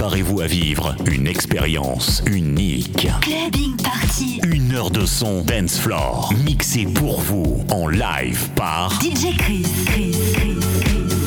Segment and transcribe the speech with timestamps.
[0.00, 3.06] Préparez-vous à vivre une expérience unique.
[3.20, 4.40] Clubbing Party.
[4.50, 9.66] Une heure de son dance floor mixé pour vous en live par DJ Chris.
[9.84, 10.16] Chris.
[10.32, 10.60] Chris.
[10.80, 11.19] spécial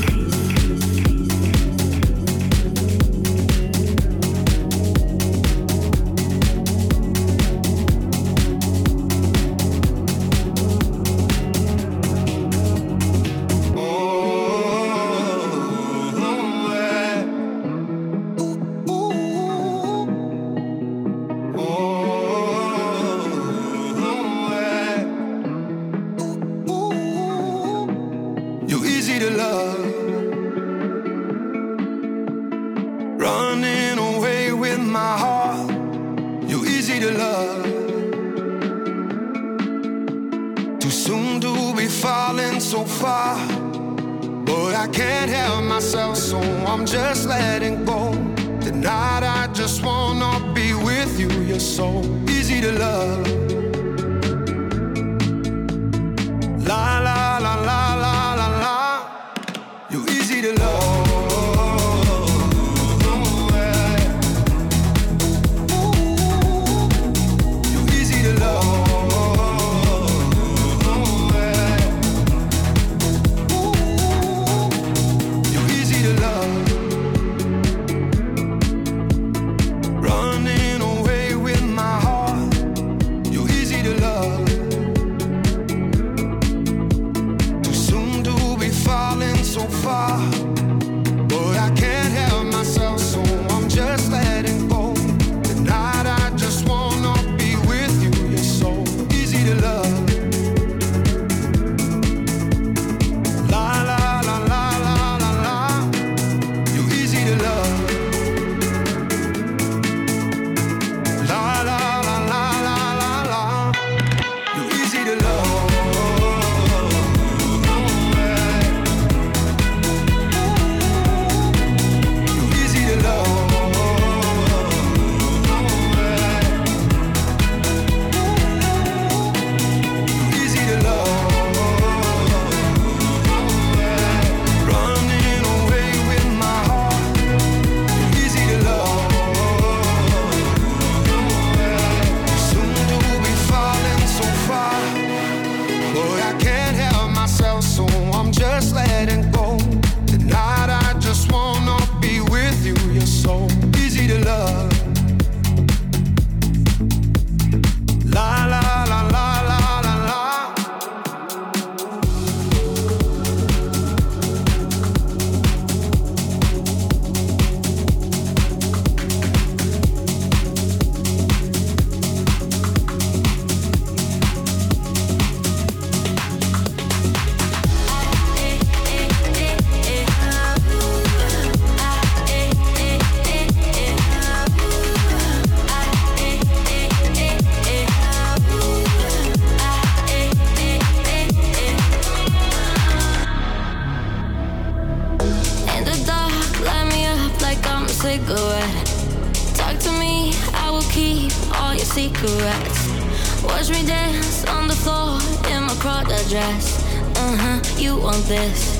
[208.28, 208.78] this.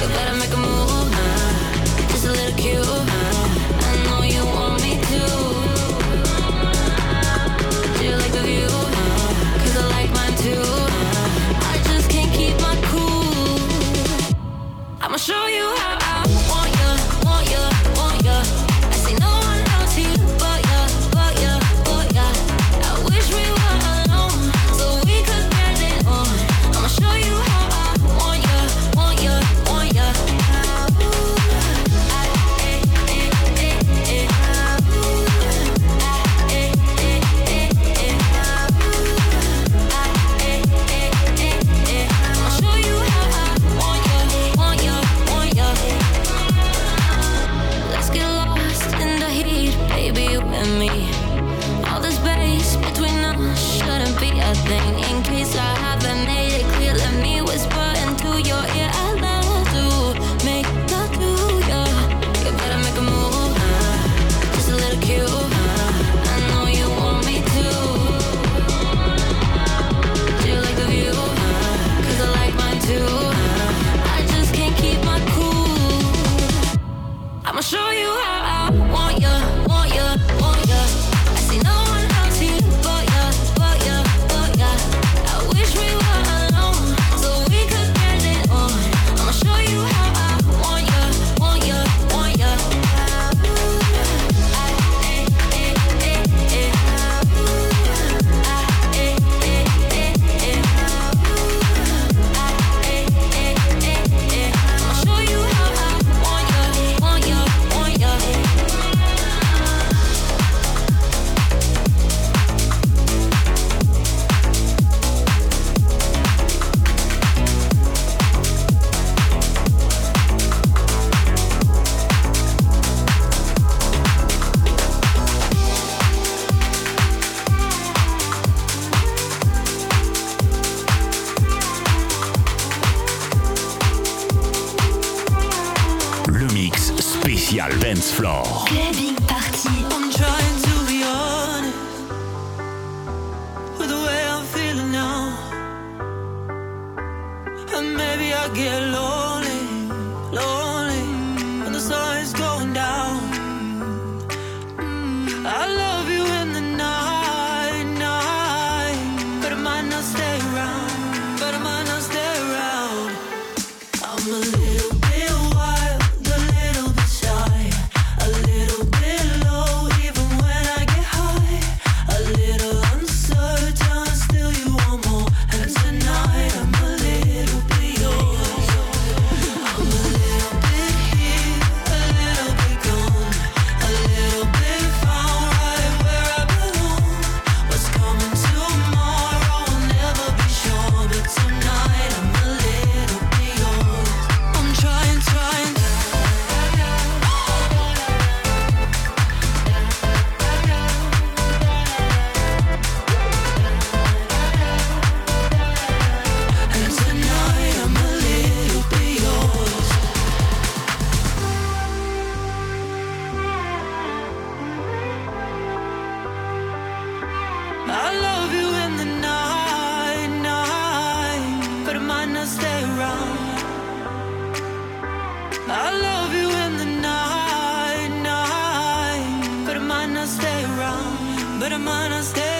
[0.00, 1.10] You better make a move.
[1.12, 3.15] Uh, just a little cute.
[138.16, 138.45] Floor.
[231.66, 232.55] but I'm on a step.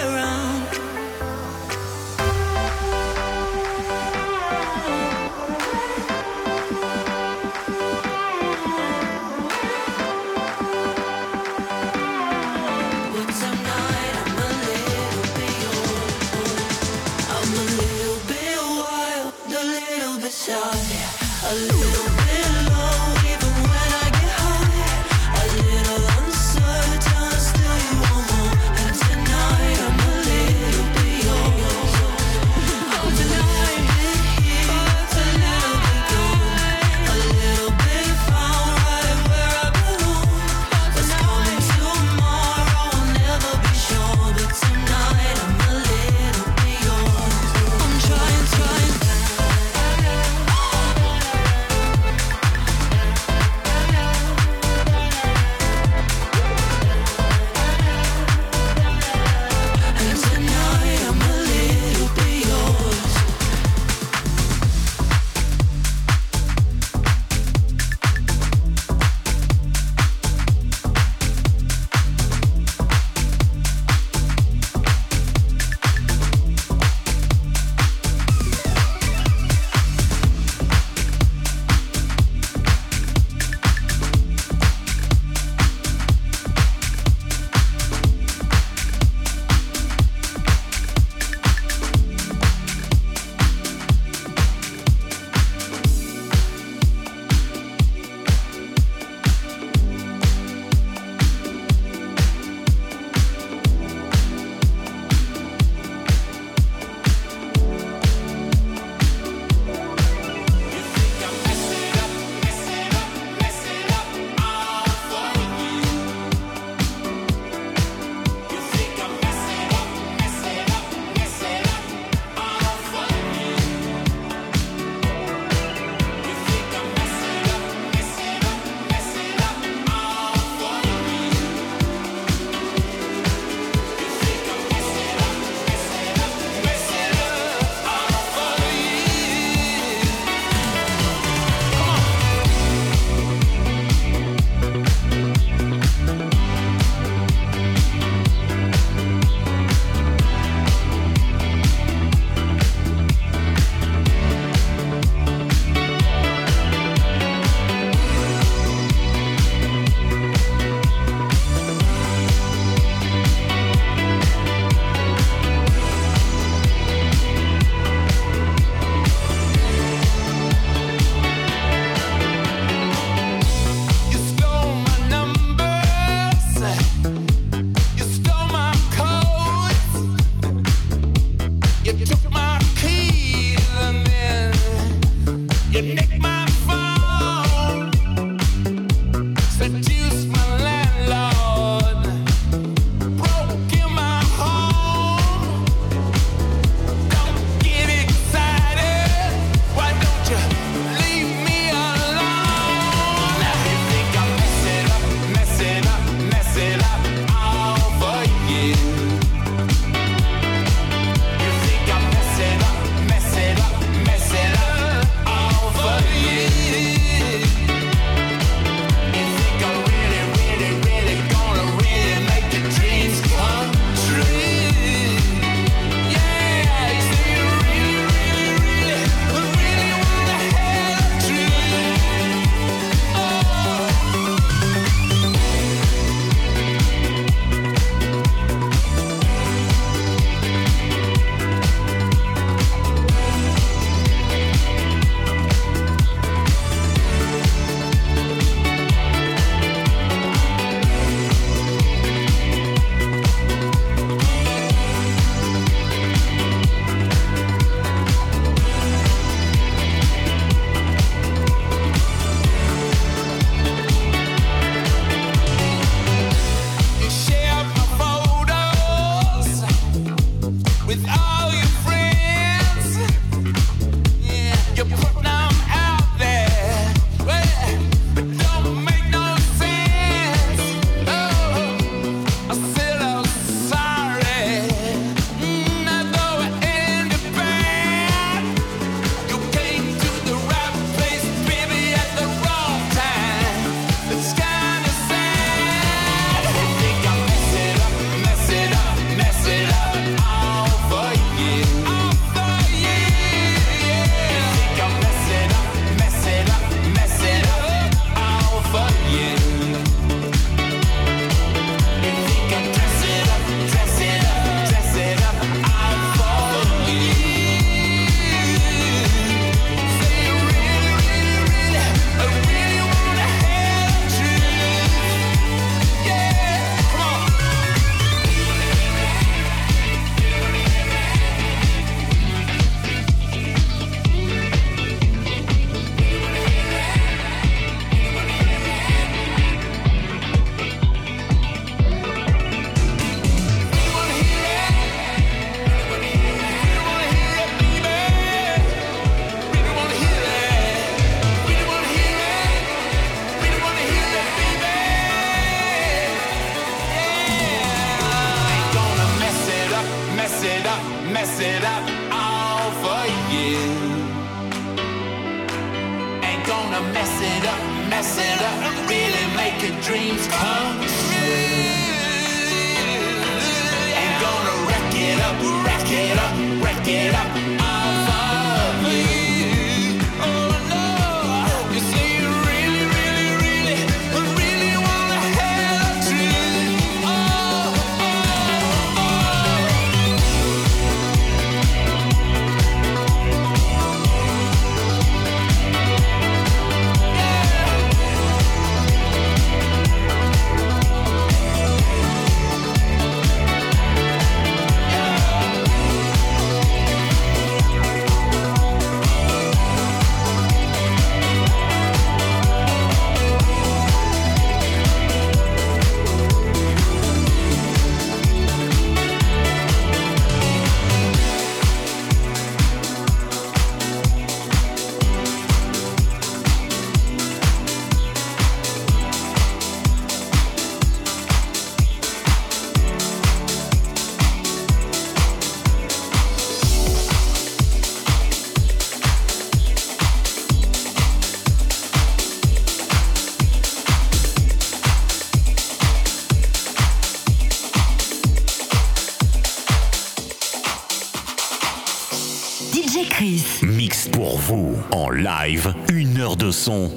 [453.62, 456.92] Mix pour vous en live, une heure de son.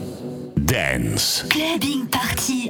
[0.58, 1.44] Dance.
[1.50, 2.70] Clubbing Party.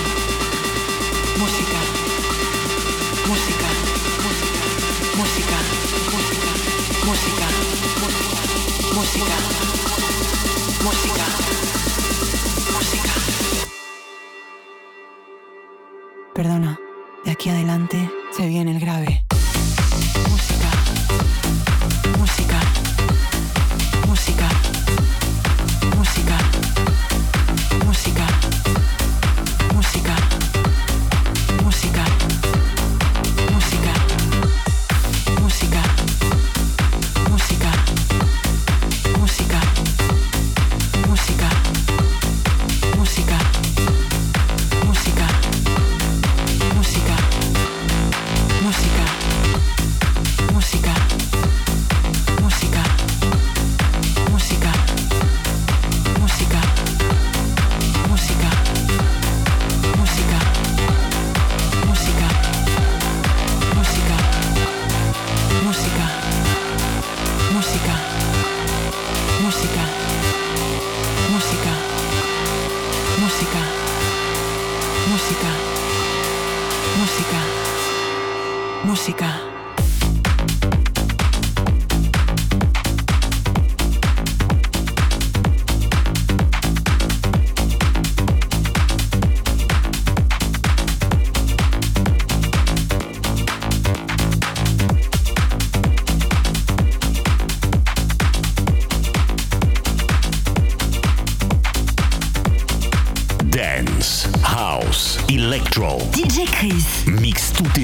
[16.33, 16.79] Perdona,
[17.23, 19.20] de aquí adelante se viene el grave.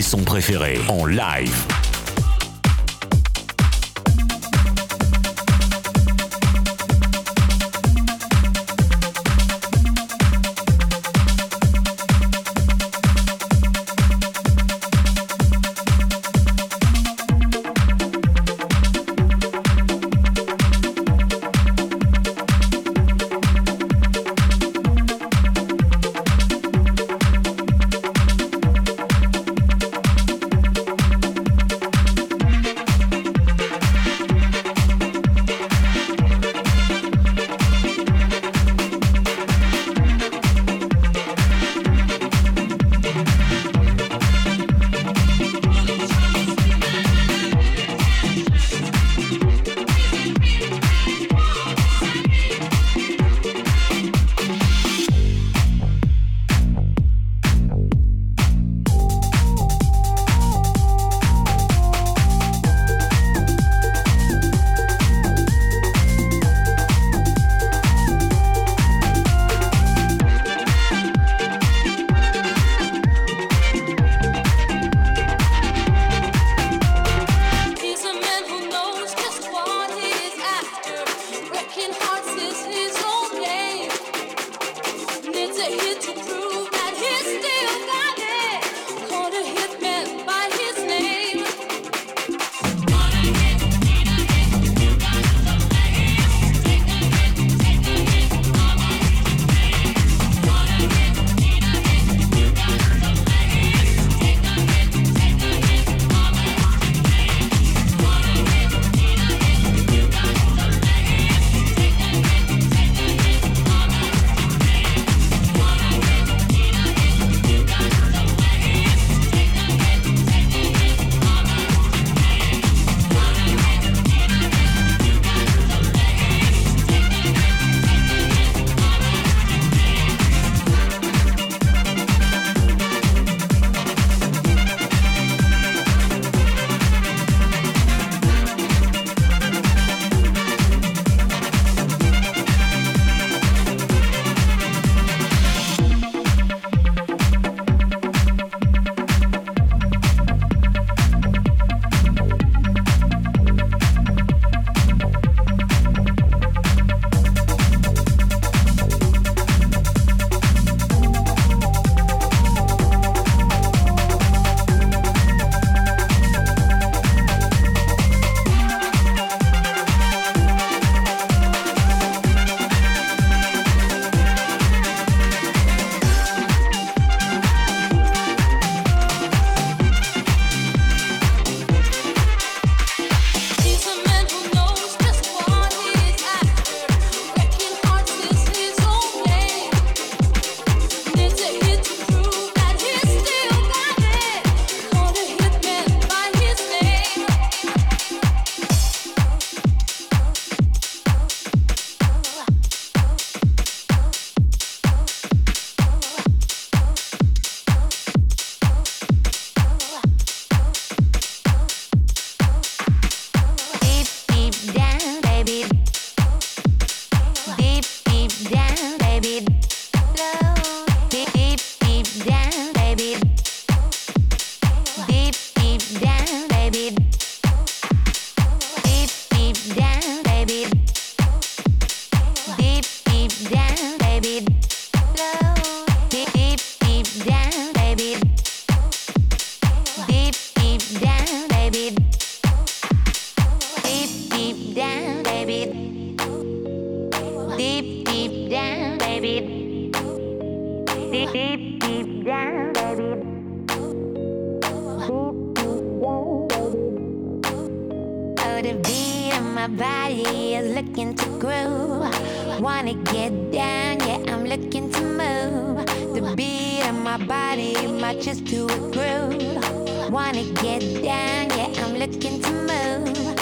[0.07, 1.56] son préféré en live.
[251.37, 253.03] Deep, deep, deep down, baby.
[255.07, 255.43] Oh,
[258.63, 262.59] the beat of my body is looking to groove.
[262.59, 265.85] Wanna get down, yeah, I'm looking to move.
[266.15, 270.11] The beat of my body matches to a groove.
[270.11, 273.36] Wanna get down, yeah, I'm looking to move.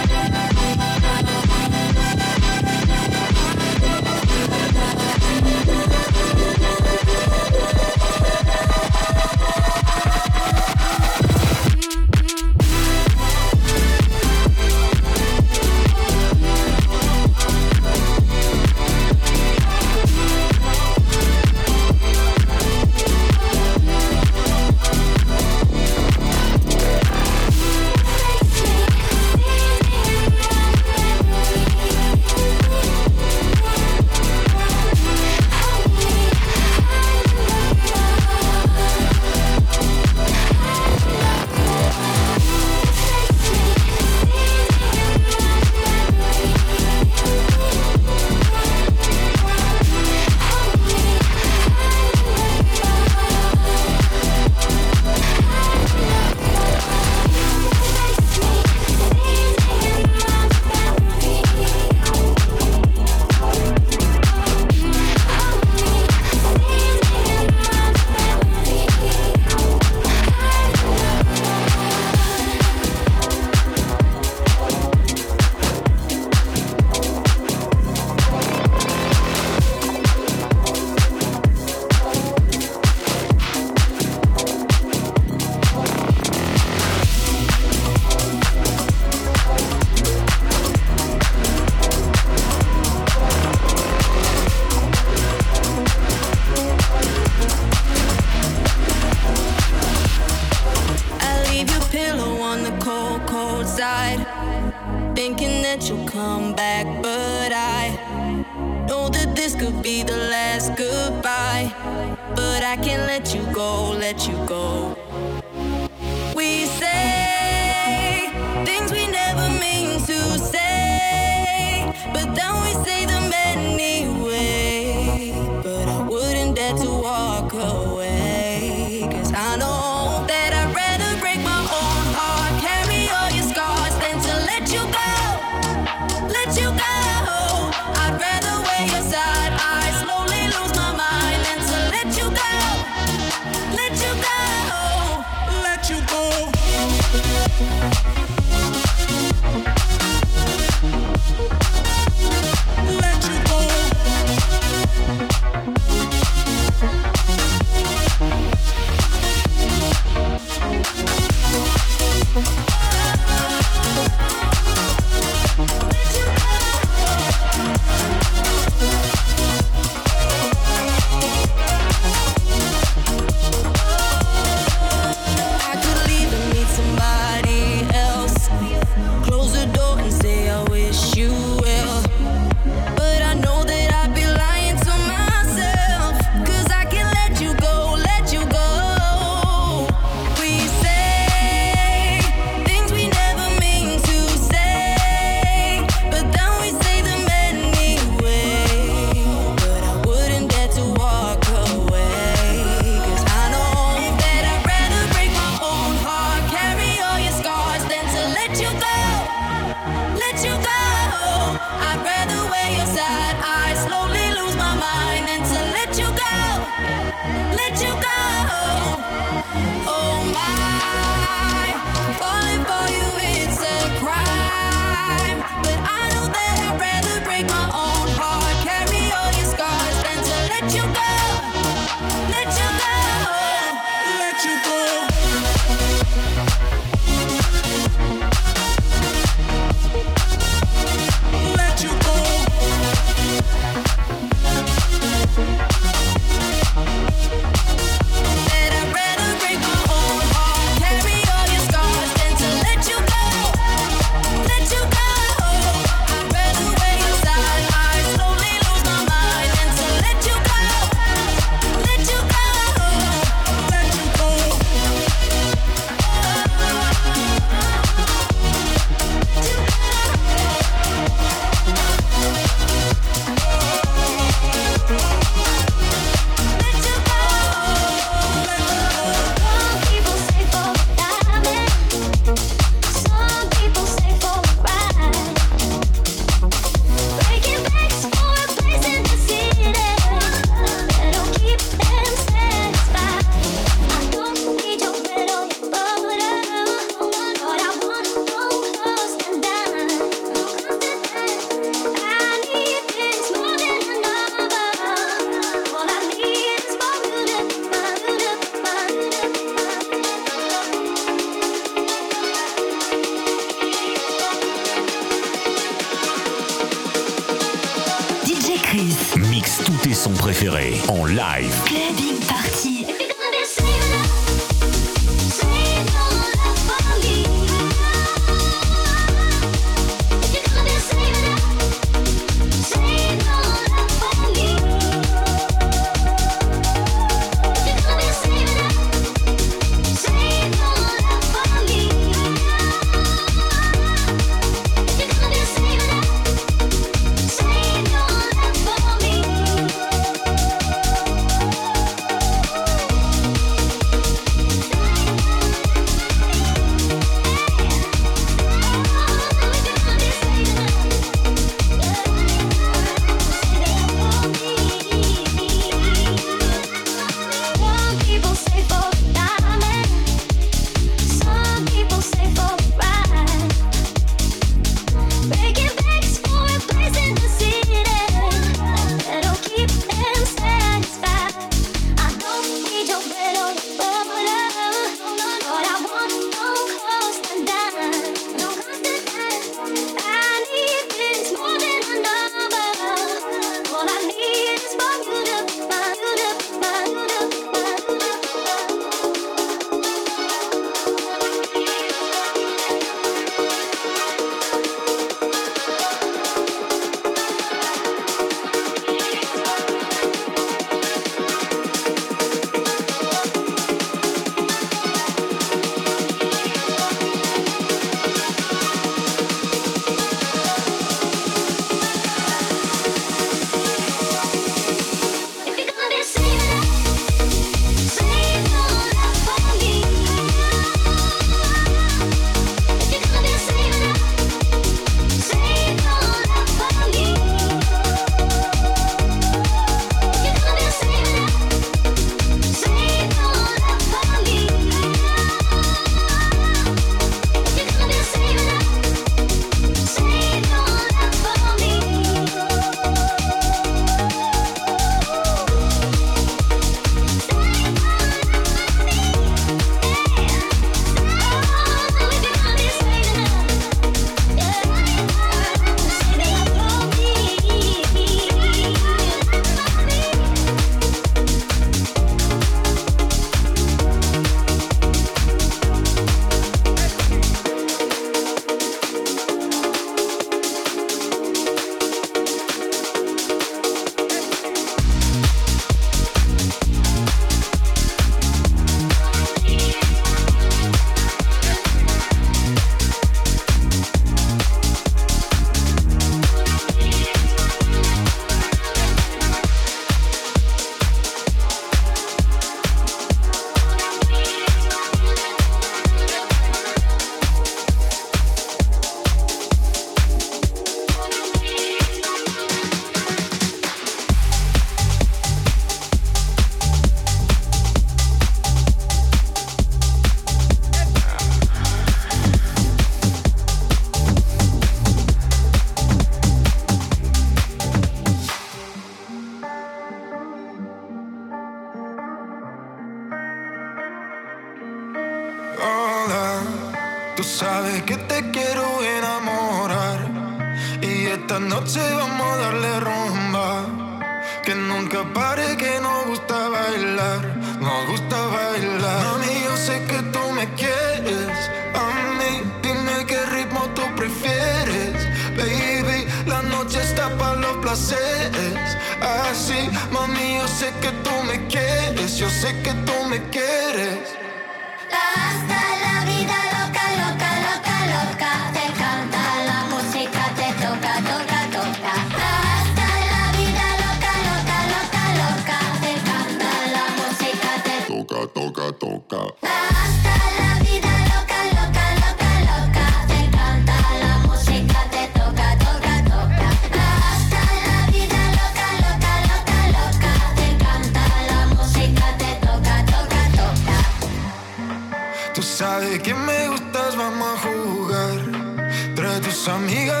[599.41, 600.00] some ego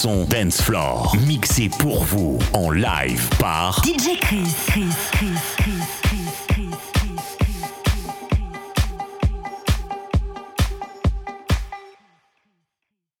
[0.00, 4.48] son Dance Floor, mixé pour vous en live par DJ Chris.
[4.66, 5.26] Chris, Chris,
[5.58, 5.79] Chris.